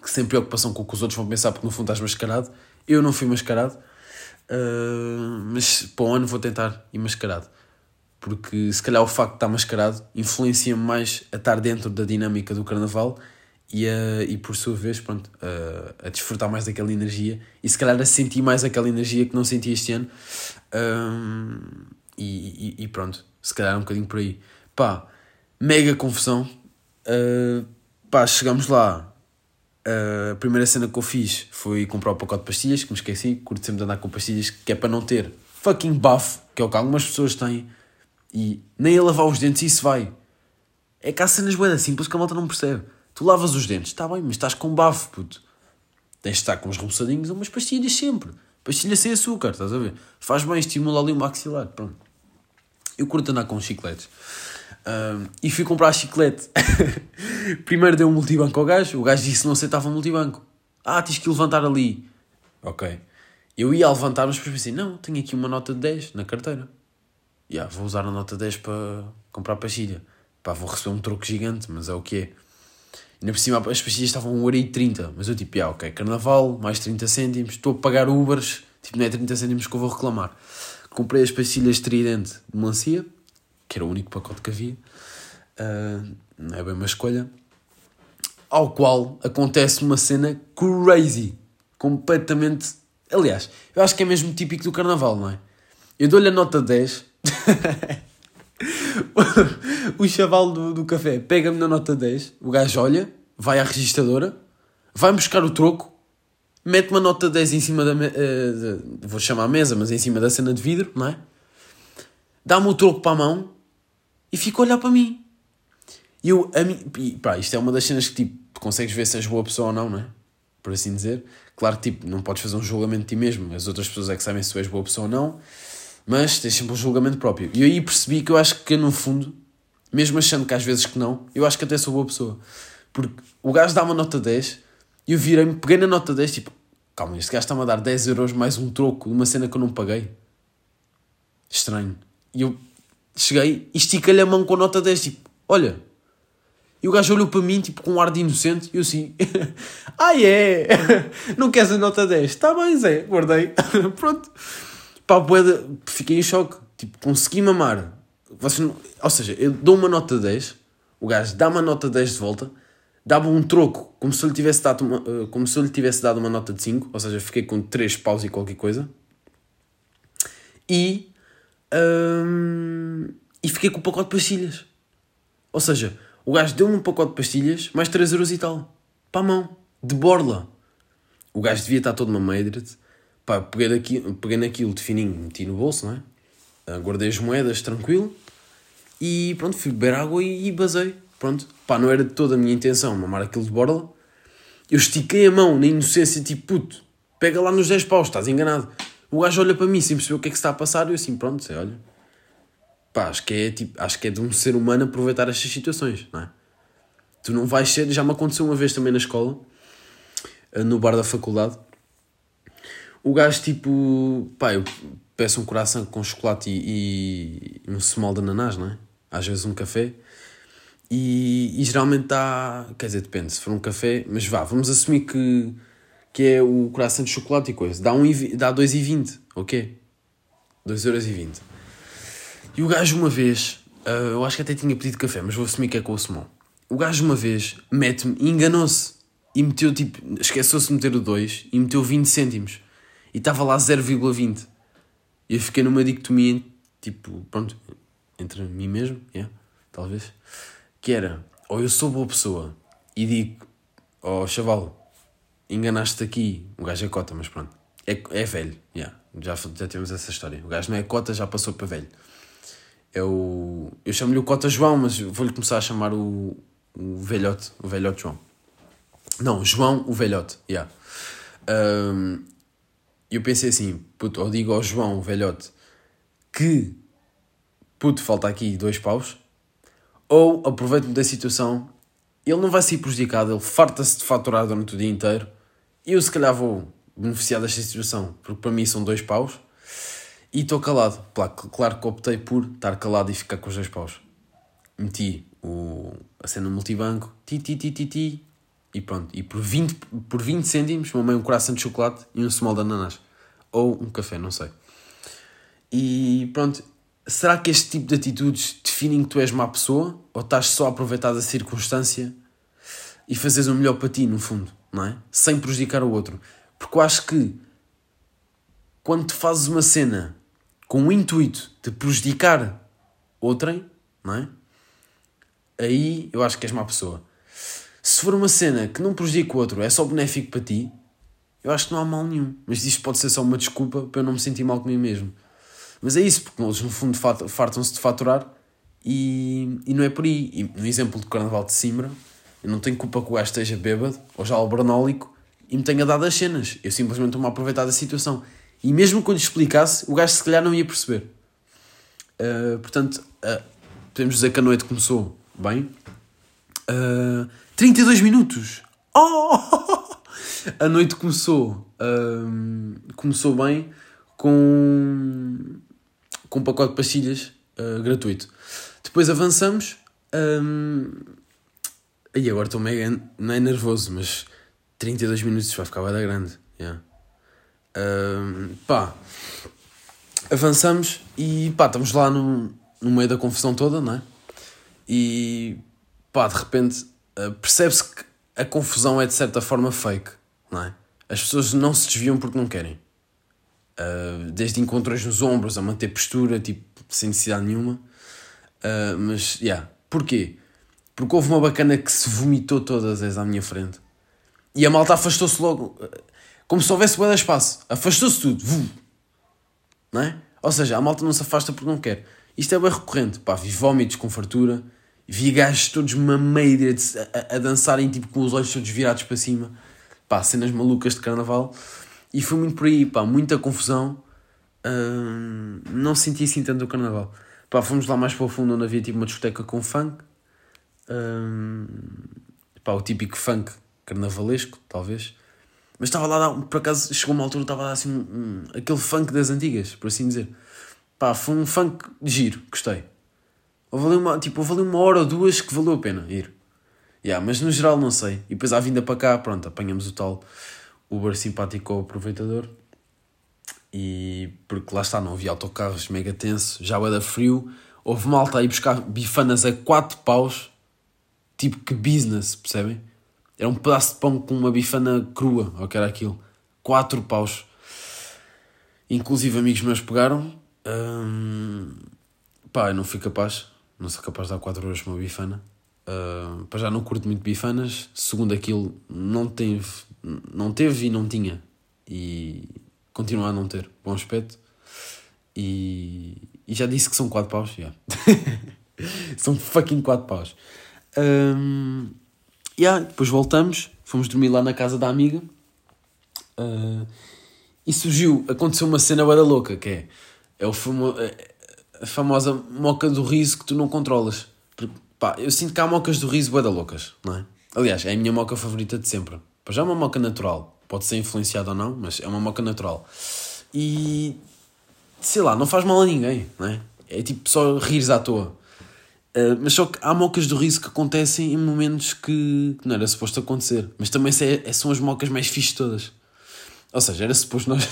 [0.00, 2.50] que sem preocupação com o que os outros vão pensar, porque no fundo estás mascarado.
[2.86, 7.48] Eu não fui mascarado, uh, mas para o ano vou tentar ir mascarado,
[8.20, 12.54] porque se calhar o facto de estar mascarado influencia-me mais a estar dentro da dinâmica
[12.54, 13.18] do carnaval
[13.72, 13.86] e,
[14.28, 18.06] e por sua vez, pronto, a, a desfrutar mais daquela energia e se calhar a
[18.06, 20.08] sentir mais aquela energia que não senti este ano.
[20.72, 24.40] Um, e, e, pronto, se calhar é um bocadinho por aí.
[24.74, 25.06] Pá,
[25.60, 26.48] mega confusão.
[27.06, 27.66] Uh,
[28.10, 29.12] pá, chegamos lá.
[29.86, 32.96] Uh, a primeira cena que eu fiz foi comprar o pacote de pastilhas, que me
[32.96, 33.36] esqueci.
[33.36, 36.64] Curto sempre de andar com pastilhas, que é para não ter fucking buff, que é
[36.64, 37.68] o que algumas pessoas têm.
[38.32, 40.12] E nem a lavar os dentes isso vai.
[41.00, 42.82] É que há cenas boas simples que a malta não percebe.
[43.14, 45.42] Tu lavas os dentes, está bem, mas estás com bafo, puto.
[46.20, 48.30] Tens de estar com uns roçadinhos ou umas pastilhas sempre.
[48.62, 49.94] Pastilha sem açúcar, estás a ver?
[50.18, 52.05] Faz bem, estimula ali o maxilar, pronto.
[52.96, 54.08] Eu curto andar com chicletes.
[55.42, 56.48] E fui comprar chiclete.
[57.64, 59.00] Primeiro deu um multibanco ao gajo.
[59.00, 60.44] O gajo disse que não aceitava multibanco.
[60.84, 62.08] Ah, tens que levantar ali.
[62.62, 63.00] Ok.
[63.56, 66.68] Eu ia levantar, mas depois pensei: não, tenho aqui uma nota de 10 na carteira.
[67.50, 70.02] Yeah, vou usar a nota 10 para comprar pastilha.
[70.42, 72.32] Pá, vou receber um troco gigante, mas é o que é.
[73.20, 75.12] Ainda por cima as pastilhas estavam 1,30€.
[75.16, 79.04] Mas eu tipo, yeah, ok, carnaval, mais 30 cêntimos, estou a pagar Ubers, tipo, não
[79.04, 80.36] é 30 cêntimos que eu vou reclamar.
[80.96, 83.04] Comprei as pastilhas Tridente de melancia,
[83.68, 84.74] que era o único pacote que havia.
[85.60, 87.28] Uh, não é bem uma escolha.
[88.48, 91.38] Ao qual acontece uma cena crazy.
[91.76, 92.76] Completamente.
[93.12, 95.38] Aliás, eu acho que é mesmo típico do carnaval, não é?
[95.98, 97.04] Eu dou-lhe a nota 10.
[99.98, 102.32] o chaval do, do café pega-me na nota 10.
[102.40, 104.34] O gajo olha, vai à registradora,
[104.94, 105.92] vai buscar o troco
[106.66, 107.92] mete uma nota 10 em cima da.
[107.92, 111.16] Uh, vou chamar a mesa, mas em cima da cena de vidro, não é?
[112.44, 113.52] Dá-me o troco para a mão
[114.32, 115.24] e fica a olhar para mim.
[116.24, 119.06] E eu, a mim, e, pá, isto é uma das cenas que tipo, consegues ver
[119.06, 120.06] se és boa pessoa ou não, não é?
[120.60, 121.24] Por assim dizer.
[121.54, 124.16] Claro que tipo, não podes fazer um julgamento de ti mesmo, as outras pessoas é
[124.16, 125.38] que sabem se tu és boa pessoa ou não,
[126.04, 127.48] mas tens sempre um julgamento próprio.
[127.54, 129.34] E aí percebi que eu acho que no fundo,
[129.92, 132.38] mesmo achando que às vezes que não, eu acho que até sou boa pessoa.
[132.92, 134.58] Porque o gajo dá uma nota 10
[135.06, 136.52] e eu virei-me, peguei na nota 10, tipo,
[136.96, 139.54] calma, este gajo está-me a dar 10 euros mais um troco de uma cena que
[139.54, 140.10] eu não paguei.
[141.48, 141.96] Estranho.
[142.34, 142.56] E eu
[143.14, 145.78] cheguei e estica-lhe a mão com a nota 10, tipo, olha.
[146.82, 149.14] E o gajo olhou para mim, tipo, com um ar de inocente, e eu assim,
[149.98, 150.66] ah, é?
[151.36, 152.30] não queres a nota 10?
[152.30, 153.52] Está bem, Zé, guardei.
[153.96, 154.30] Pronto.
[155.06, 156.56] Pá, boeda, fiquei em choque.
[156.78, 157.92] Tipo, consegui mamar.
[158.38, 158.74] Você não...
[159.02, 160.54] Ou seja, eu dou uma nota 10,
[160.98, 162.50] o gajo dá uma nota 10 de volta,
[163.06, 165.68] dava um troco, como se eu lhe tivesse dado uma, uh, como se eu lhe
[165.68, 168.88] tivesse dado uma nota de 5, ou seja, fiquei com 3 paus e qualquer coisa.
[170.68, 171.12] E,
[171.72, 173.06] um,
[173.40, 174.64] e fiquei com um pacote de pastilhas.
[175.52, 178.76] Ou seja, o gajo deu-me um pacote de pastilhas, mais 3 euros e tal.
[179.12, 180.48] Para a mão, de borla.
[181.32, 182.50] O gajo devia estar todo mameira.
[183.24, 186.78] Pá, peguei, daqui, peguei naquilo de fininho, meti no bolso, não é?
[186.80, 188.12] Guardei as moedas tranquilo.
[189.00, 190.96] E pronto, fui beber água e, e basei.
[191.18, 193.90] Pronto, pá, não era de toda a minha intenção mamar aquilo de borla.
[194.70, 196.82] Eu estiquei a mão na inocência, tipo, puto,
[197.18, 198.68] pega lá nos 10 paus, estás enganado.
[199.10, 200.90] O gajo olha para mim sem perceber o que é que está a passar e
[200.90, 201.78] eu assim, pronto, você olha.
[202.92, 206.06] Pá, acho que é, tipo, acho que é de um ser humano aproveitar estas situações,
[206.12, 206.30] não é?
[207.22, 209.38] Tu não vais ser, já me aconteceu uma vez também na escola,
[210.64, 211.58] no bar da faculdade.
[213.02, 214.64] O gajo, tipo, pá, eu
[215.16, 218.78] peço um coração com chocolate e, e um small de ananás, não é?
[219.10, 219.92] Às vezes um café.
[220.90, 222.66] E, e geralmente está.
[222.78, 225.52] Quer dizer, depende, se for um café, mas vá, vamos assumir que,
[226.12, 227.82] que é o coração de chocolate e coisa.
[227.82, 228.04] Dá, um,
[228.36, 229.76] dá 2,20, ok?
[230.66, 231.40] 2,20€.
[232.56, 235.44] E o gajo uma vez, uh, eu acho que até tinha pedido café, mas vou
[235.44, 236.26] assumir que é com o Simão.
[236.68, 238.94] O gajo uma vez mete-me e enganou-se.
[239.34, 242.60] E meteu tipo, esqueceu-se de meter o 2 e meteu 20 cêntimos.
[243.12, 244.46] E estava lá 0,20.
[245.28, 246.42] E eu fiquei numa dicotomia,
[246.80, 247.54] tipo, pronto,
[248.18, 249.30] entre mim mesmo, yeah,
[249.70, 250.10] talvez.
[250.86, 252.56] Que era, ou eu sou boa pessoa
[252.94, 253.44] e digo,
[254.00, 254.92] oh chaval,
[255.50, 256.46] enganaste aqui.
[256.56, 257.50] O gajo é cota, mas pronto.
[257.84, 258.96] É, é velho, yeah.
[259.18, 260.40] já, já temos essa história.
[260.44, 261.88] O gajo não é cota, já passou para velho.
[262.94, 263.72] É o.
[263.84, 266.36] Eu chamo-lhe o Cota João, mas vou-lhe começar a chamar o,
[266.78, 268.16] o velhote, o velhote João.
[269.18, 270.70] Não, João o velhote, yeah.
[271.50, 272.24] Um,
[273.10, 275.50] eu pensei assim, puto, ou digo ao João o velhote
[276.32, 276.76] que
[277.76, 279.16] puto, falta aqui dois paus,
[280.08, 281.68] ou aproveito-me da situação,
[282.24, 285.26] ele não vai ser prejudicado, ele farta-se de faturar durante o dia inteiro,
[285.86, 289.38] e eu se calhar vou beneficiar desta situação, porque para mim são dois paus,
[290.32, 291.02] e estou calado.
[291.50, 294.00] Claro, que optei por estar calado e ficar com os dois paus.
[294.76, 295.92] Meti o,
[296.22, 298.26] a cena multibanco, ti, ti, ti, ti, ti,
[298.74, 299.08] e pronto.
[299.16, 299.74] E por 20,
[300.08, 303.00] por 20 cêntimos, mamei um coração de chocolate e um small de ananás.
[303.50, 304.50] Ou um café, não sei.
[305.72, 306.62] E pronto.
[307.06, 310.00] Será que este tipo de atitudes definem que tu és má pessoa?
[310.12, 312.12] Ou estás só a aproveitar da circunstância
[313.08, 314.96] e fazes o melhor para ti, no fundo, não é?
[315.10, 316.20] Sem prejudicar o outro.
[316.58, 317.38] Porque eu acho que
[318.82, 320.16] quando fazes uma cena
[320.66, 322.60] com o intuito de prejudicar
[323.20, 323.64] outrem,
[324.02, 324.28] não é?
[325.58, 327.04] Aí eu acho que és má pessoa.
[327.80, 330.72] Se for uma cena que não prejudica o outro, é só benéfico para ti,
[331.44, 332.34] eu acho que não há mal nenhum.
[332.46, 335.14] Mas isto pode ser só uma desculpa para eu não me sentir mal comigo mesmo.
[335.80, 336.96] Mas é isso, porque eles no fundo
[337.28, 338.26] fartam-se de faturar
[338.84, 340.30] e, e não é por aí.
[340.32, 341.90] E no exemplo do Carnaval de Simbra,
[342.42, 345.14] eu não tenho culpa que o gajo esteja bêbado ou já albernólico
[345.48, 346.58] e me tenha dado as cenas.
[346.62, 348.22] Eu simplesmente estou-me a aproveitar da situação.
[348.62, 351.10] E mesmo quando explicasse, o gajo se calhar não ia perceber.
[352.20, 353.42] Uh, portanto, uh,
[353.92, 355.70] podemos dizer que a noite começou bem.
[356.70, 358.62] Uh, 32 minutos!
[358.94, 359.96] Oh!
[360.60, 361.66] A noite começou,
[362.94, 363.68] começou bem
[364.16, 365.56] com,
[366.28, 368.28] com um pacote de pastilhas uh, gratuito.
[368.82, 369.76] Depois avançamos.
[370.14, 370.92] Um,
[372.14, 373.00] e agora estou mega.
[373.18, 374.26] Não é nervoso, mas
[374.78, 376.38] 32 minutos vai ficar bem grande.
[376.58, 376.80] Yeah.
[377.76, 378.94] Um, pá,
[380.30, 384.02] avançamos e pá, estamos lá no, no meio da confusão toda, não é?
[384.88, 385.58] E
[386.12, 386.86] pá, de repente
[387.18, 390.10] uh, percebe-se que a confusão é de certa forma fake,
[390.50, 390.74] não é?
[391.08, 392.78] As pessoas não se desviam porque não querem.
[393.78, 397.80] Uh, desde encontros nos ombros a manter postura, tipo, sem necessidade nenhuma.
[398.62, 399.40] Uh, mas.
[399.40, 399.68] Yeah.
[399.90, 400.36] Porquê?
[400.94, 403.78] Porque houve uma bacana que se vomitou todas as à minha frente.
[404.54, 405.78] E a malta afastou-se logo.
[406.48, 407.60] Como se houvesse boa espaço.
[407.68, 408.42] Afastou-se tudo.
[408.42, 408.66] Vum.
[409.92, 410.16] Não é?
[410.42, 412.06] Ou seja, a malta não se afasta porque não quer.
[412.36, 413.18] Isto é bem recorrente.
[413.18, 414.62] Pá, vi vómitos com fartura.
[415.06, 416.74] Vi gajos todos mameira
[417.12, 419.52] a, a dançarem tipo com os olhos todos virados para cima.
[420.08, 421.54] Pá, cenas malucas de carnaval.
[422.16, 424.02] E foi muito por aí, pá, muita confusão.
[425.70, 427.12] Não senti assim tanto o carnaval.
[427.50, 430.02] Pá, fomos lá mais para o fundo onde havia tipo uma discoteca com funk.
[430.88, 431.66] Hum,
[432.64, 433.52] pá, o típico funk
[433.84, 435.14] carnavalesco, talvez.
[435.78, 439.28] Mas estava lá, por acaso, chegou uma altura, estava lá assim, um, aquele funk das
[439.28, 440.34] antigas, por assim dizer.
[440.98, 442.82] Pá, foi um funk giro, gostei.
[443.70, 446.32] Houve uma, tipo, ali uma hora ou duas que valeu a pena ir.
[447.04, 448.22] Yeah, mas no geral não sei.
[448.30, 450.24] E depois à vinda para cá, pronto, apanhamos o tal
[450.90, 452.48] Uber simpático ao aproveitador.
[453.72, 457.50] E porque lá está, não havia autocarros mega tenso, já era frio.
[457.84, 460.50] Houve malta aí buscar bifanas a 4 paus,
[461.36, 462.80] tipo que business, percebem?
[463.38, 466.18] Era um pedaço de pão com uma bifana crua, ou que era aquilo.
[466.62, 467.44] 4 paus.
[468.88, 470.34] Inclusive amigos meus pegaram.
[470.66, 471.74] Hum,
[472.52, 473.46] pá, eu não fui capaz.
[473.78, 475.42] Não sou capaz de dar 4 euros para uma bifana.
[475.86, 477.90] Uh, para já não curto muito bifanas.
[477.94, 479.66] Segundo aquilo, não teve,
[480.32, 481.42] não teve e não tinha.
[481.88, 482.48] E
[482.92, 484.38] continua a não ter bom aspecto.
[485.34, 487.56] E, e já disse que são 4 paus.
[487.58, 487.76] Yeah.
[489.16, 490.36] são fucking 4 paus.
[490.96, 491.90] Um,
[492.58, 493.70] yeah, depois voltamos.
[493.84, 495.20] Fomos dormir lá na casa da amiga.
[496.38, 496.86] Uh,
[497.66, 499.88] e surgiu, aconteceu uma cena bada louca que é,
[500.38, 501.34] é o famo, é,
[501.82, 504.28] a famosa moca do riso que tu não controlas.
[504.54, 507.24] Porque, pá, eu sinto que há mocas do riso bada loucas, não é?
[507.54, 509.18] Aliás, é a minha moca favorita de sempre.
[509.46, 510.60] Pois já é uma moca natural.
[510.66, 512.84] Pode ser influenciada ou não, mas é uma moca natural.
[513.54, 514.16] E
[515.00, 516.60] sei lá, não faz mal a ninguém, não é?
[516.90, 518.36] É tipo só rires à toa.
[519.16, 522.84] Uh, mas só que há mocas do riso que acontecem em momentos que, não era
[522.88, 523.70] suposto acontecer.
[523.78, 525.92] Mas também é, é, são as mocas mais fixes todas.
[526.72, 527.68] Ou seja, era suposto nós.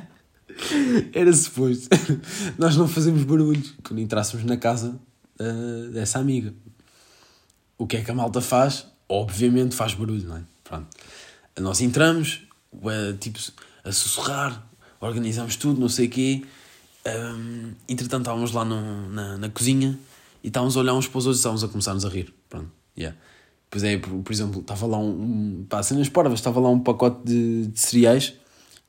[1.12, 1.90] era suposto
[2.56, 4.98] nós não fazemos barulho quando entrássemos na casa
[5.38, 6.54] uh, dessa amiga.
[7.76, 8.86] O que é que a malta faz?
[9.06, 10.51] Obviamente faz barulho, não é?
[10.72, 10.88] Pronto.
[11.60, 13.38] Nós entramos, uh, tipo,
[13.84, 14.66] a sussurrar,
[15.00, 16.42] organizamos tudo, não sei o quê.
[17.06, 19.98] Um, entretanto, estávamos lá no, na, na cozinha
[20.42, 22.32] e estávamos a olhar uns para os outros e estávamos a começar-nos a rir.
[22.48, 23.14] Pronto, yeah.
[23.68, 25.10] Pois é, por, por exemplo, estava lá um.
[25.10, 28.32] um pá, cenas estava lá um pacote de, de, cereais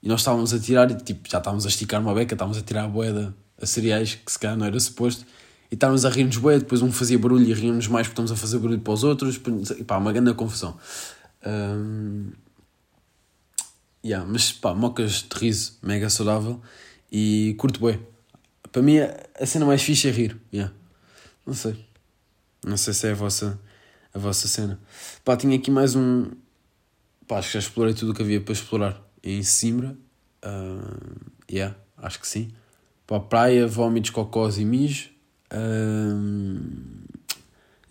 [0.02, 2.62] e nós estávamos a tirar e tipo, já estávamos a esticar uma beca, estávamos a
[2.62, 5.26] tirar a boeda a cereais, que se calhar não era suposto,
[5.70, 8.36] e estávamos a rir-nos boé, depois um fazia barulho e ríamos mais porque estamos a
[8.36, 9.40] fazer barulho para os outros,
[9.78, 10.78] e pá, uma grande confusão.
[11.46, 12.32] Um,
[14.04, 16.62] yeah, mas pá, mocas de riso, mega saudável
[17.12, 18.00] e curto bué.
[18.72, 20.38] Para mim a cena mais fixe é rir.
[20.52, 20.74] Yeah.
[21.46, 21.86] Não sei.
[22.66, 23.60] Não sei se é a vossa,
[24.14, 24.80] a vossa cena.
[25.24, 26.32] Pá, tinha aqui mais um.
[27.28, 29.02] Pá, acho que já explorei tudo o que havia para explorar.
[29.22, 29.96] Em Simbra.
[30.44, 32.52] Uh, yeah, acho que sim.
[33.06, 35.10] Pá, praia, vómitos, cocós e mijo.
[35.52, 37.04] Uh,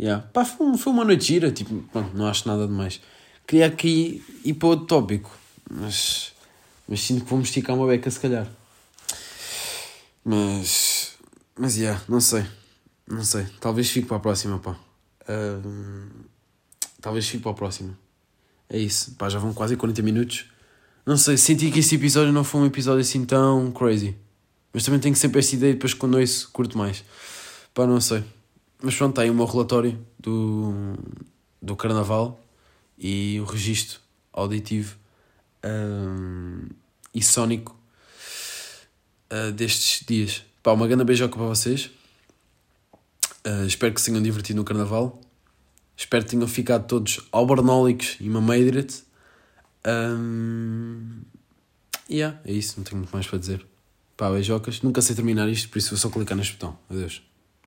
[0.00, 0.26] yeah.
[0.32, 1.52] Pá, foi, foi uma noite gira.
[1.52, 3.00] Tipo, pronto, não acho nada de mais.
[3.46, 5.30] Queria aqui ir para outro tópico.
[5.70, 6.32] Mas,
[6.88, 8.48] mas sinto que vamos esticar uma beca se calhar.
[10.24, 11.12] Mas.
[11.58, 12.44] Mas, yeah, não sei.
[13.06, 13.46] Não sei.
[13.60, 14.76] Talvez fique para a próxima, pá.
[15.22, 16.08] Uh,
[17.00, 17.98] talvez fique para a próxima.
[18.68, 19.14] É isso.
[19.16, 20.46] Pá, já vão quase 40 minutos.
[21.04, 24.16] Não sei, senti que este episódio não foi um episódio assim tão crazy.
[24.72, 27.04] Mas também tenho sempre esta ideia depois quando ouço curto mais.
[27.74, 28.24] Pá, não sei.
[28.82, 30.94] Mas pronto, está aí o meu relatório do,
[31.60, 32.41] do carnaval
[33.02, 33.98] e o registro
[34.32, 34.96] auditivo
[35.64, 36.68] um,
[37.12, 37.76] e sónico
[39.30, 40.44] uh, destes dias.
[40.62, 41.90] Pá, uma grande beijoca para vocês.
[43.44, 45.20] Uh, espero que se tenham divertido no carnaval.
[45.96, 49.02] Espero que tenham ficado todos albernólicos e mameidret.
[49.84, 51.22] Um,
[52.08, 53.66] yeah, é isso, não tenho muito mais para dizer.
[54.16, 54.80] Pá, beijocas.
[54.80, 56.78] Nunca sei terminar isto, por isso vou só clicar neste botão.
[56.88, 57.20] Adeus.